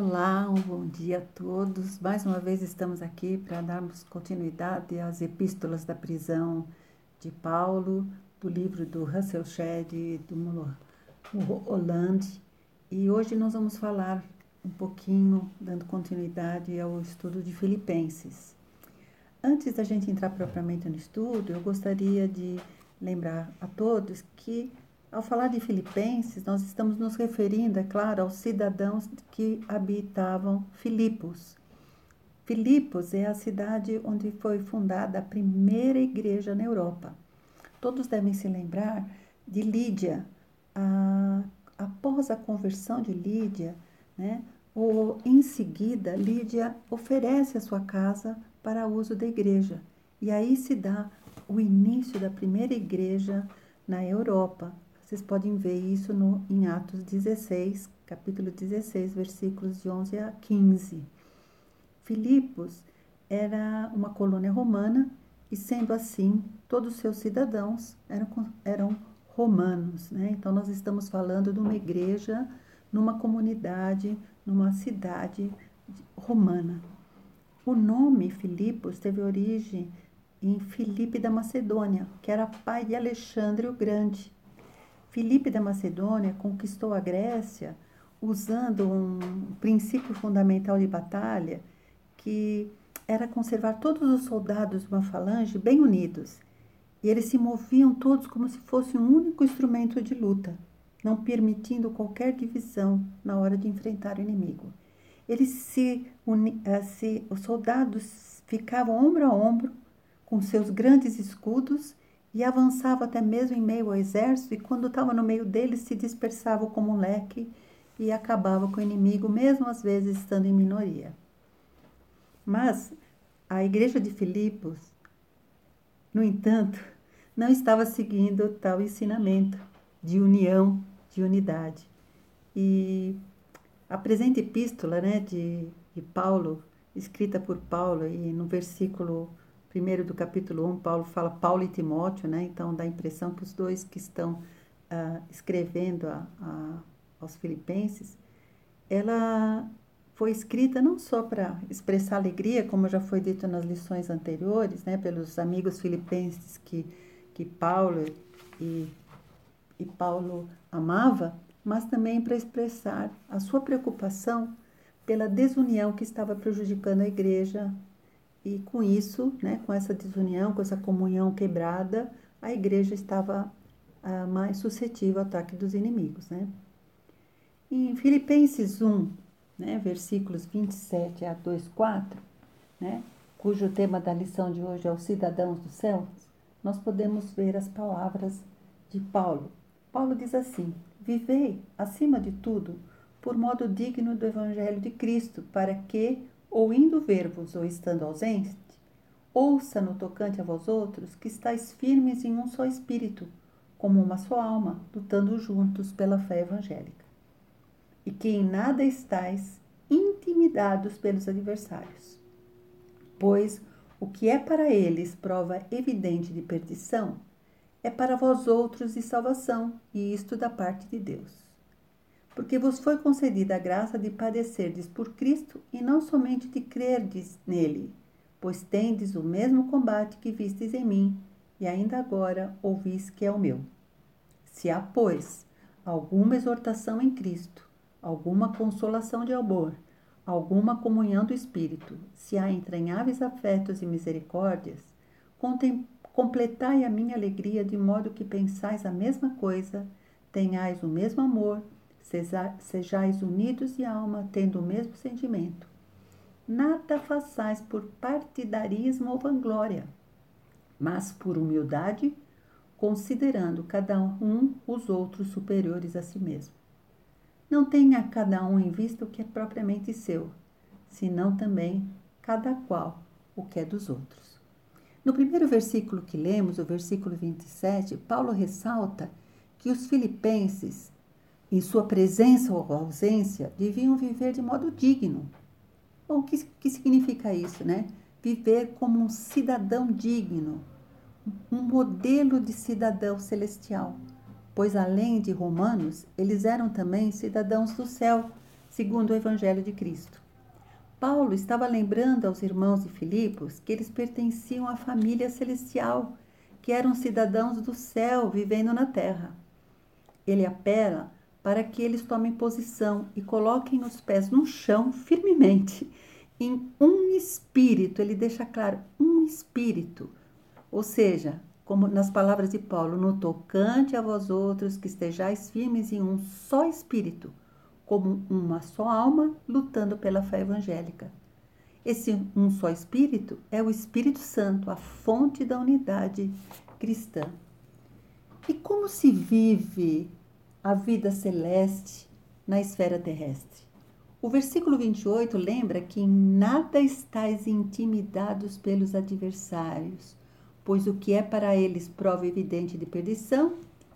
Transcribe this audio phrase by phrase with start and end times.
[0.00, 1.98] Olá, um bom dia a todos.
[1.98, 6.68] Mais uma vez estamos aqui para darmos continuidade às epístolas da prisão
[7.18, 8.06] de Paulo,
[8.40, 10.72] do livro do Russell Shedd e do
[11.66, 12.40] Hollande.
[12.88, 14.22] E hoje nós vamos falar
[14.64, 18.54] um pouquinho, dando continuidade ao estudo de Filipenses.
[19.42, 22.56] Antes da gente entrar propriamente no estudo, eu gostaria de
[23.02, 24.72] lembrar a todos que
[25.10, 31.56] ao falar de Filipenses, nós estamos nos referindo, é claro, aos cidadãos que habitavam Filipos.
[32.44, 37.14] Filipos é a cidade onde foi fundada a primeira igreja na Europa.
[37.80, 39.08] Todos devem se lembrar
[39.46, 40.26] de Lídia.
[40.74, 41.42] A,
[41.76, 43.74] após a conversão de Lídia,
[44.16, 44.42] né,
[44.74, 49.80] ou em seguida, Lídia oferece a sua casa para uso da igreja.
[50.20, 51.10] E aí se dá
[51.48, 53.46] o início da primeira igreja
[53.86, 54.72] na Europa,
[55.08, 61.02] vocês podem ver isso no, em Atos 16, capítulo 16, versículos de 11 a 15.
[62.04, 62.84] Filipos
[63.26, 65.10] era uma colônia romana
[65.50, 70.10] e, sendo assim, todos os seus cidadãos eram, eram romanos.
[70.10, 70.28] Né?
[70.32, 72.46] Então, nós estamos falando de uma igreja,
[72.92, 75.50] numa comunidade, numa cidade
[76.18, 76.82] romana.
[77.64, 79.90] O nome Filipos teve origem
[80.42, 84.36] em Filipe da Macedônia, que era pai de Alexandre o Grande.
[85.10, 87.76] Filipe da Macedônia conquistou a Grécia
[88.20, 89.18] usando um
[89.60, 91.60] princípio fundamental de batalha
[92.16, 92.70] que
[93.06, 96.38] era conservar todos os soldados de uma falange bem unidos.
[97.02, 100.54] E eles se moviam todos como se fosse um único instrumento de luta,
[101.02, 104.72] não permitindo qualquer divisão na hora de enfrentar o inimigo.
[105.28, 109.72] Eles se, uni, eh, se os soldados ficavam ombro a ombro
[110.26, 111.94] com seus grandes escudos
[112.34, 115.94] e avançava até mesmo em meio ao exército, e quando estava no meio deles, se
[115.94, 117.50] dispersava como um leque
[117.98, 121.12] e acabava com o inimigo, mesmo às vezes estando em minoria.
[122.44, 122.92] Mas
[123.48, 124.78] a igreja de Filipos,
[126.12, 126.78] no entanto,
[127.36, 129.58] não estava seguindo tal ensinamento
[130.02, 131.88] de união, de unidade.
[132.54, 133.16] E
[133.88, 136.62] a presente epístola né, de, de Paulo,
[136.94, 139.30] escrita por Paulo, e no versículo
[139.68, 142.42] primeiro do capítulo 1, Paulo fala Paulo e Timóteo, né?
[142.44, 144.42] Então dá a impressão que os dois que estão
[144.90, 146.78] uh, escrevendo a, a,
[147.20, 148.16] aos filipenses,
[148.88, 149.68] ela
[150.14, 154.96] foi escrita não só para expressar alegria, como já foi dito nas lições anteriores, né?
[154.96, 156.86] Pelos amigos filipenses que,
[157.34, 158.04] que Paulo
[158.60, 158.88] e,
[159.78, 164.56] e Paulo amava, mas também para expressar a sua preocupação
[165.04, 167.72] pela desunião que estava prejudicando a igreja
[168.44, 172.10] e com isso, né, com essa desunião, com essa comunhão quebrada,
[172.40, 173.52] a igreja estava
[174.02, 176.28] ah, mais suscetível ao ataque dos inimigos.
[176.30, 176.48] Né?
[177.70, 179.10] Em Filipenses 1,
[179.58, 182.20] né, versículos 27 a 24,
[182.80, 183.02] né,
[183.36, 186.08] cujo tema da lição de hoje é os cidadãos dos céus,
[186.62, 188.42] nós podemos ver as palavras
[188.90, 189.50] de Paulo.
[189.92, 192.76] Paulo diz assim: Vivei, acima de tudo,
[193.20, 196.18] por modo digno do Evangelho de Cristo, para que,
[196.50, 198.56] ou indo ver-vos ou estando ausente,
[199.32, 203.26] ouça no tocante a vós outros que estáis firmes em um só espírito,
[203.76, 207.04] como uma só alma, lutando juntos pela fé evangélica.
[208.04, 209.60] E que em nada estáis
[209.90, 212.18] intimidados pelos adversários.
[213.18, 213.60] Pois
[214.00, 217.16] o que é para eles prova evidente de perdição,
[217.82, 221.47] é para vós outros de salvação, e isto da parte de Deus
[222.38, 227.36] porque vos foi concedida a graça de padecerdes por Cristo e não somente de crerdes
[227.44, 227.92] nele,
[228.40, 231.18] pois tendes o mesmo combate que vistes em mim
[231.58, 233.58] e ainda agora ouvis que é o meu.
[234.52, 235.44] Se há, pois,
[235.84, 237.68] alguma exortação em Cristo,
[238.00, 239.74] alguma consolação de amor,
[240.24, 244.78] alguma comunhão do Espírito, se há entranháveis afetos e misericórdias,
[246.12, 249.84] completai a minha alegria de modo que pensais a mesma coisa,
[250.30, 251.64] tenhais o mesmo amor,
[252.60, 255.66] sejais unidos de alma, tendo o mesmo sentimento.
[256.46, 259.86] Nada façais por partidarismo ou vanglória,
[260.80, 262.14] mas por humildade,
[262.76, 266.54] considerando cada um os outros superiores a si mesmo.
[267.50, 270.30] Não tenha cada um em vista o que é propriamente seu,
[270.88, 271.88] senão também
[272.22, 273.02] cada qual
[273.34, 274.38] o que é dos outros.
[275.04, 279.10] No primeiro versículo que lemos, o versículo 27, Paulo ressalta
[279.58, 280.92] que os filipenses
[281.50, 285.28] em sua presença ou ausência, deviam viver de modo digno.
[286.06, 287.86] Bom, o que, que significa isso, né?
[288.22, 290.60] Viver como um cidadão digno,
[291.50, 293.96] um modelo de cidadão celestial,
[294.54, 298.30] pois além de romanos, eles eram também cidadãos do céu,
[298.68, 300.20] segundo o Evangelho de Cristo.
[301.00, 306.16] Paulo estava lembrando aos irmãos de Filipos que eles pertenciam à família celestial,
[306.60, 309.32] que eram cidadãos do céu vivendo na terra.
[310.26, 311.12] Ele apela
[311.42, 315.90] para que eles tomem posição e coloquem os pés no chão firmemente,
[316.38, 318.02] em um espírito.
[318.02, 320.10] Ele deixa claro, um espírito.
[320.70, 325.92] Ou seja, como nas palavras de Paulo, no tocante a vós outros que estejais firmes
[325.92, 327.32] em um só espírito
[327.88, 331.10] como uma só alma lutando pela fé evangélica.
[331.82, 336.30] Esse um só Espírito é o Espírito Santo, a fonte da unidade
[336.78, 337.22] cristã.
[338.46, 340.10] E como se vive
[340.68, 342.06] a vida celeste
[342.46, 343.62] na esfera terrestre?
[344.20, 350.14] O versículo 28 lembra que em nada estáis intimidados pelos adversários,
[350.62, 353.54] pois o que é para eles prova evidente de perdição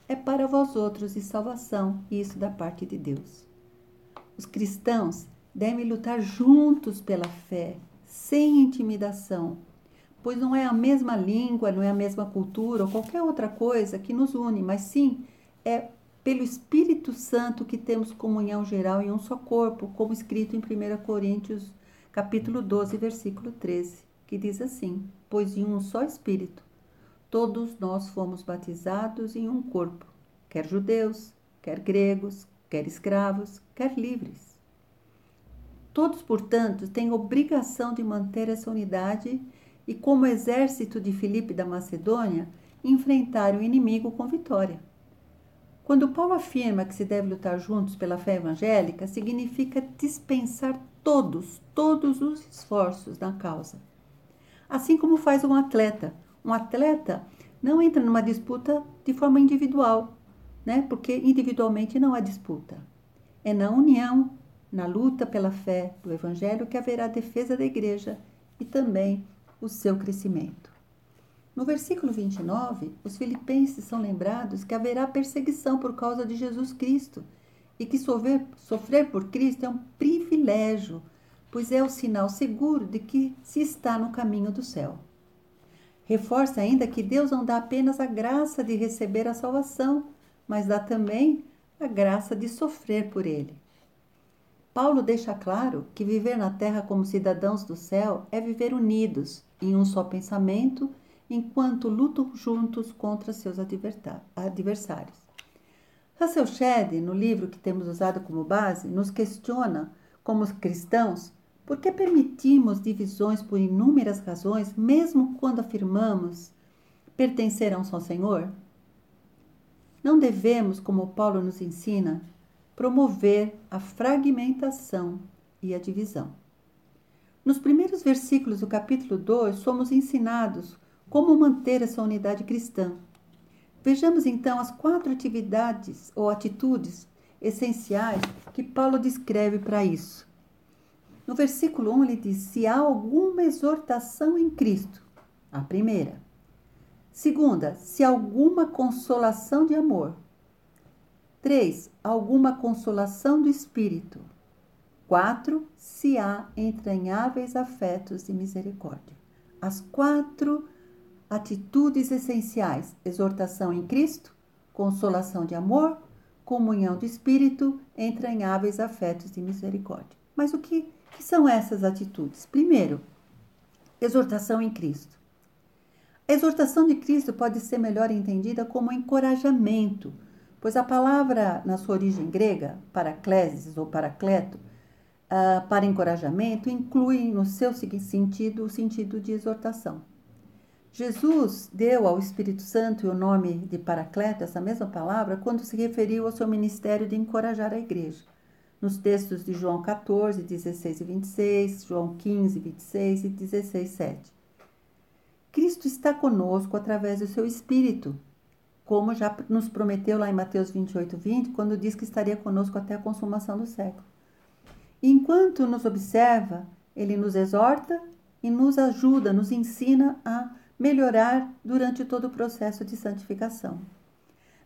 [0.09, 3.47] é para vós outros de salvação, isso da parte de Deus.
[4.39, 7.77] Os cristãos devem lutar juntos pela fé,
[8.07, 9.59] sem intimidação,
[10.23, 13.99] pois não é a mesma língua, não é a mesma cultura ou qualquer outra coisa
[13.99, 15.23] que nos une, mas sim
[15.67, 15.89] é
[16.23, 20.99] pelo Espírito Santo que temos comunhão geral em um só corpo, como escrito em 1
[21.05, 21.73] Coríntios,
[22.11, 26.63] capítulo 12, versículo 13, que diz assim: Pois em um só Espírito
[27.33, 30.05] todos nós fomos batizados em um corpo,
[30.51, 31.33] quer judeus,
[31.63, 34.55] quer gregos, quer escravos, quer livres.
[35.95, 39.41] Todos, portanto, têm obrigação de manter essa unidade
[39.87, 42.47] e, como exército de Filipe da Macedônia,
[42.85, 44.79] enfrentar o inimigo com vitória.
[45.84, 52.23] Quando Paulo afirma que se deve lutar juntos pela fé evangélica, significa dispensar todos, todos
[52.23, 53.82] os esforços na causa.
[54.69, 56.14] Assim como faz um atleta.
[56.44, 57.25] Um atleta
[57.62, 60.17] não entra numa disputa de forma individual,
[60.64, 60.87] né?
[60.88, 62.79] Porque individualmente não há disputa.
[63.44, 64.31] É na união,
[64.70, 68.19] na luta pela fé do Evangelho que haverá defesa da igreja
[68.58, 69.26] e também
[69.61, 70.72] o seu crescimento.
[71.55, 77.23] No versículo 29, os filipenses são lembrados que haverá perseguição por causa de Jesus Cristo
[77.79, 81.03] e que sofrer, sofrer por Cristo é um privilégio,
[81.51, 84.99] pois é o sinal seguro de que se está no caminho do céu.
[86.05, 90.07] Reforça ainda que Deus não dá apenas a graça de receber a salvação,
[90.49, 91.45] mas dá também
[91.79, 93.55] a graça de sofrer por ele.
[94.73, 99.77] Paulo deixa claro que viver na terra como cidadãos do céu é viver unidos em
[99.77, 100.91] um só pensamento,
[101.32, 105.17] enquanto lutam juntos contra seus adversários.
[106.20, 109.93] Russell Shedd, no livro que temos usado como base, nos questiona,
[110.23, 111.32] como cristãos,
[111.64, 116.52] por que permitimos divisões por inúmeras razões, mesmo quando afirmamos
[117.17, 118.52] pertencer a um só Senhor?
[120.02, 122.23] Não devemos, como Paulo nos ensina,
[122.76, 125.20] promover a fragmentação
[125.62, 126.34] e a divisão.
[127.44, 130.79] Nos primeiros versículos do capítulo 2, somos ensinados
[131.12, 132.94] como manter essa unidade cristã.
[133.82, 137.06] Vejamos então as quatro atividades ou atitudes
[137.38, 138.23] essenciais
[138.55, 140.26] que Paulo descreve para isso.
[141.26, 145.03] No versículo 1 ele diz: Se há alguma exortação em Cristo,
[145.53, 146.19] a primeira.
[147.11, 150.17] Segunda, se alguma consolação de amor.
[151.43, 151.91] 3.
[152.03, 154.19] Alguma consolação do espírito.
[155.06, 155.69] 4.
[155.76, 159.15] Se há entranháveis afetos de misericórdia.
[159.60, 160.71] As quatro
[161.32, 164.34] atitudes essenciais: exortação em Cristo,
[164.72, 165.96] consolação de amor,
[166.44, 170.17] comunhão do espírito, entranháveis afetos de misericórdia.
[170.36, 172.44] Mas o que, que são essas atitudes?
[172.44, 173.01] Primeiro,
[174.01, 175.19] exortação em Cristo.
[176.29, 180.12] A exortação de Cristo pode ser melhor entendida como encorajamento,
[180.60, 187.44] pois a palavra, na sua origem grega, paraclesis ou paracleto, uh, para encorajamento, inclui no
[187.44, 190.12] seu sentido o sentido de exortação.
[190.94, 196.27] Jesus deu ao Espírito Santo o nome de Paracleto, essa mesma palavra, quando se referiu
[196.27, 198.22] ao seu ministério de encorajar a igreja.
[198.79, 204.32] Nos textos de João 14, 16 e 26, João 15, 26 e 16, 7.
[205.51, 208.15] Cristo está conosco através do seu Espírito,
[208.84, 212.96] como já nos prometeu lá em Mateus 28, 20, quando diz que estaria conosco até
[212.96, 214.05] a consumação do século.
[215.03, 217.99] Enquanto nos observa, ele nos exorta
[218.43, 220.51] e nos ajuda, nos ensina a
[220.82, 223.81] melhorar durante todo o processo de santificação.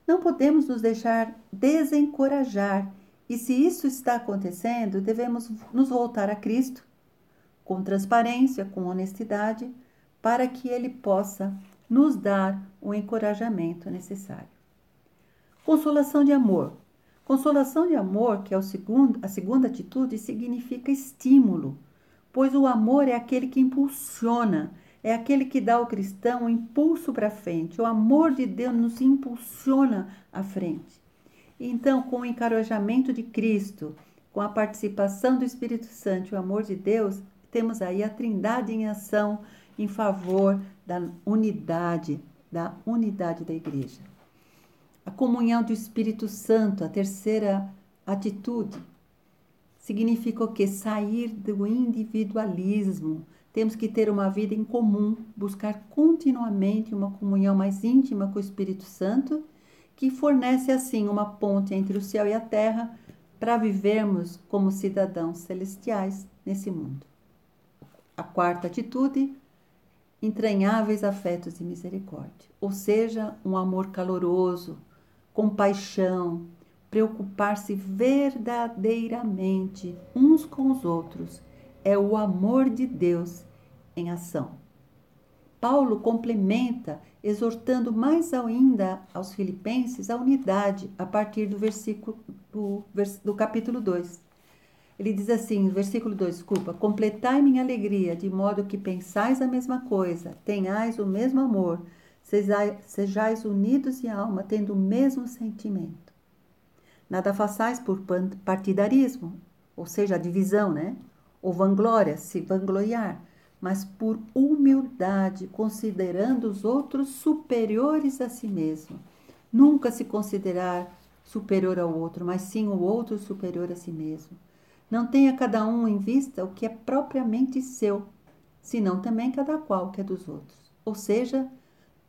[0.06, 2.90] Não podemos nos deixar desencorajar,
[3.28, 6.87] e se isso está acontecendo, devemos nos voltar a Cristo
[7.62, 9.70] com transparência, com honestidade
[10.23, 11.54] para que Ele possa
[11.90, 14.49] nos dar o encorajamento necessário.
[15.66, 16.73] Consolação de amor.
[17.26, 21.76] Consolação de amor, que é segundo, a segunda atitude, significa estímulo,
[22.32, 24.73] pois o amor é aquele que impulsiona,
[25.06, 27.80] é aquele que dá ao cristão um impulso para frente.
[27.80, 31.00] O amor de Deus nos impulsiona à frente.
[31.60, 33.94] Então, com o encorajamento de Cristo,
[34.32, 37.22] com a participação do Espírito Santo e o amor de Deus,
[37.52, 39.42] temos aí a Trindade em ação
[39.78, 42.18] em favor da unidade,
[42.50, 44.00] da unidade da igreja.
[45.04, 47.72] A comunhão do Espírito Santo, a terceira
[48.04, 48.76] atitude,
[49.78, 50.66] significa o que?
[50.66, 53.25] Sair do individualismo,
[53.56, 58.40] temos que ter uma vida em comum, buscar continuamente uma comunhão mais íntima com o
[58.40, 59.42] Espírito Santo,
[59.96, 62.94] que fornece assim uma ponte entre o céu e a terra
[63.40, 67.06] para vivermos como cidadãos celestiais nesse mundo.
[68.14, 69.34] A quarta atitude,
[70.20, 74.76] entranháveis afetos de misericórdia, ou seja, um amor caloroso,
[75.32, 76.42] compaixão,
[76.90, 81.40] preocupar-se verdadeiramente uns com os outros
[81.87, 83.45] é o amor de Deus
[83.97, 84.59] em ação.
[85.61, 92.19] Paulo complementa, exortando mais ainda aos filipenses a unidade a partir do versículo
[92.50, 92.83] do,
[93.25, 94.21] do capítulo 2.
[94.99, 99.83] Ele diz assim, versículo 2, desculpa, completai minha alegria, de modo que pensais a mesma
[99.83, 101.81] coisa, tenhais o mesmo amor,
[102.21, 106.12] sejais, unidos em alma, tendo o mesmo sentimento.
[107.09, 108.02] Nada façais por
[108.45, 109.40] partidarismo,
[109.76, 110.97] ou seja, a divisão, né?
[111.47, 113.23] Ou vanglória, se vangloriar,
[113.61, 118.99] mas por humildade, considerando os outros superiores a si mesmo.
[119.53, 124.37] Nunca se considerar superior ao outro, mas sim o outro superior a si mesmo.
[124.91, 128.03] Não tenha cada um em vista o que é propriamente seu,
[128.61, 130.59] senão também cada qual que é dos outros.
[130.85, 131.49] Ou seja,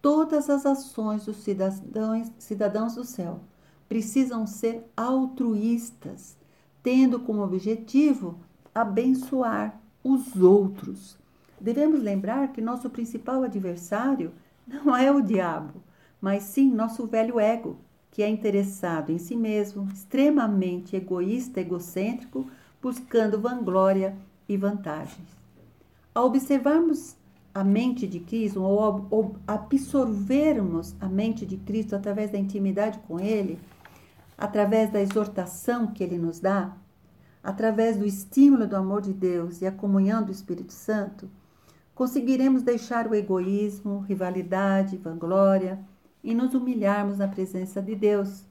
[0.01, 3.41] todas as ações dos cidadãos, cidadãos do céu
[3.87, 6.35] precisam ser altruístas,
[6.81, 8.39] tendo como objetivo
[8.81, 11.17] abençoar os outros.
[11.59, 14.31] Devemos lembrar que nosso principal adversário
[14.67, 15.81] não é o diabo,
[16.21, 17.77] mas sim nosso velho ego,
[18.11, 22.47] que é interessado em si mesmo, extremamente egoísta, egocêntrico,
[22.81, 24.15] buscando vanglória
[24.47, 25.27] e vantagens.
[26.13, 27.15] Ao observarmos
[27.53, 33.57] a mente de Cristo, ou absorvermos a mente de Cristo através da intimidade com Ele,
[34.37, 36.75] através da exortação que Ele nos dá,
[37.43, 41.29] através do estímulo do amor de Deus e a comunhão do Espírito Santo,
[41.95, 45.79] conseguiremos deixar o egoísmo, rivalidade, vanglória
[46.23, 48.45] e nos humilharmos na presença de Deus.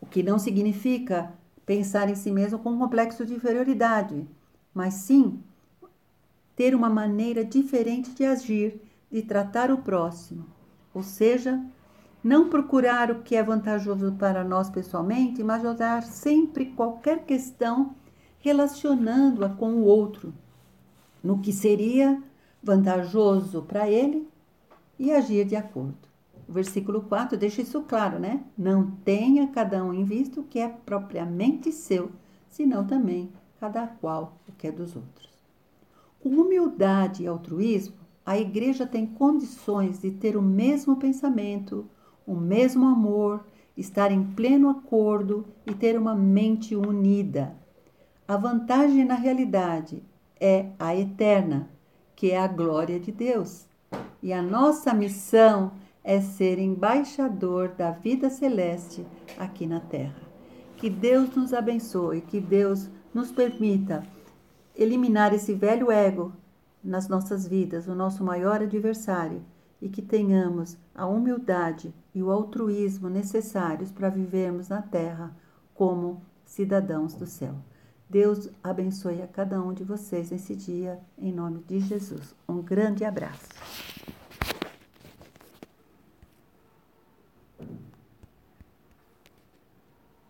[0.00, 1.32] O que não significa
[1.66, 4.26] pensar em si mesmo com um complexo de inferioridade,
[4.72, 5.42] mas sim
[6.56, 8.80] ter uma maneira diferente de agir,
[9.10, 10.46] de tratar o próximo,
[10.92, 11.62] ou seja,
[12.24, 17.94] não procurar o que é vantajoso para nós pessoalmente, mas olhar sempre qualquer questão
[18.40, 20.32] relacionando-a com o outro,
[21.22, 22.22] no que seria
[22.62, 24.26] vantajoso para ele
[24.98, 26.08] e agir de acordo.
[26.48, 28.42] O versículo 4 deixa isso claro, né?
[28.56, 32.10] Não tenha cada um em vista o que é propriamente seu,
[32.48, 35.28] senão também cada qual o que é dos outros.
[36.20, 41.86] Com humildade e altruísmo, a igreja tem condições de ter o mesmo pensamento,
[42.26, 43.44] o mesmo amor,
[43.76, 47.54] estar em pleno acordo e ter uma mente unida.
[48.26, 50.02] A vantagem na realidade
[50.40, 51.68] é a eterna,
[52.16, 53.66] que é a glória de Deus.
[54.22, 59.06] E a nossa missão é ser embaixador da vida celeste
[59.38, 60.22] aqui na terra.
[60.76, 64.02] Que Deus nos abençoe, que Deus nos permita
[64.76, 66.32] eliminar esse velho ego
[66.82, 69.42] nas nossas vidas, o nosso maior adversário
[69.80, 75.34] e que tenhamos a humildade e o altruísmo necessários para vivermos na terra
[75.74, 77.54] como cidadãos do céu.
[78.08, 82.34] Deus abençoe a cada um de vocês nesse dia, em nome de Jesus.
[82.48, 83.48] Um grande abraço.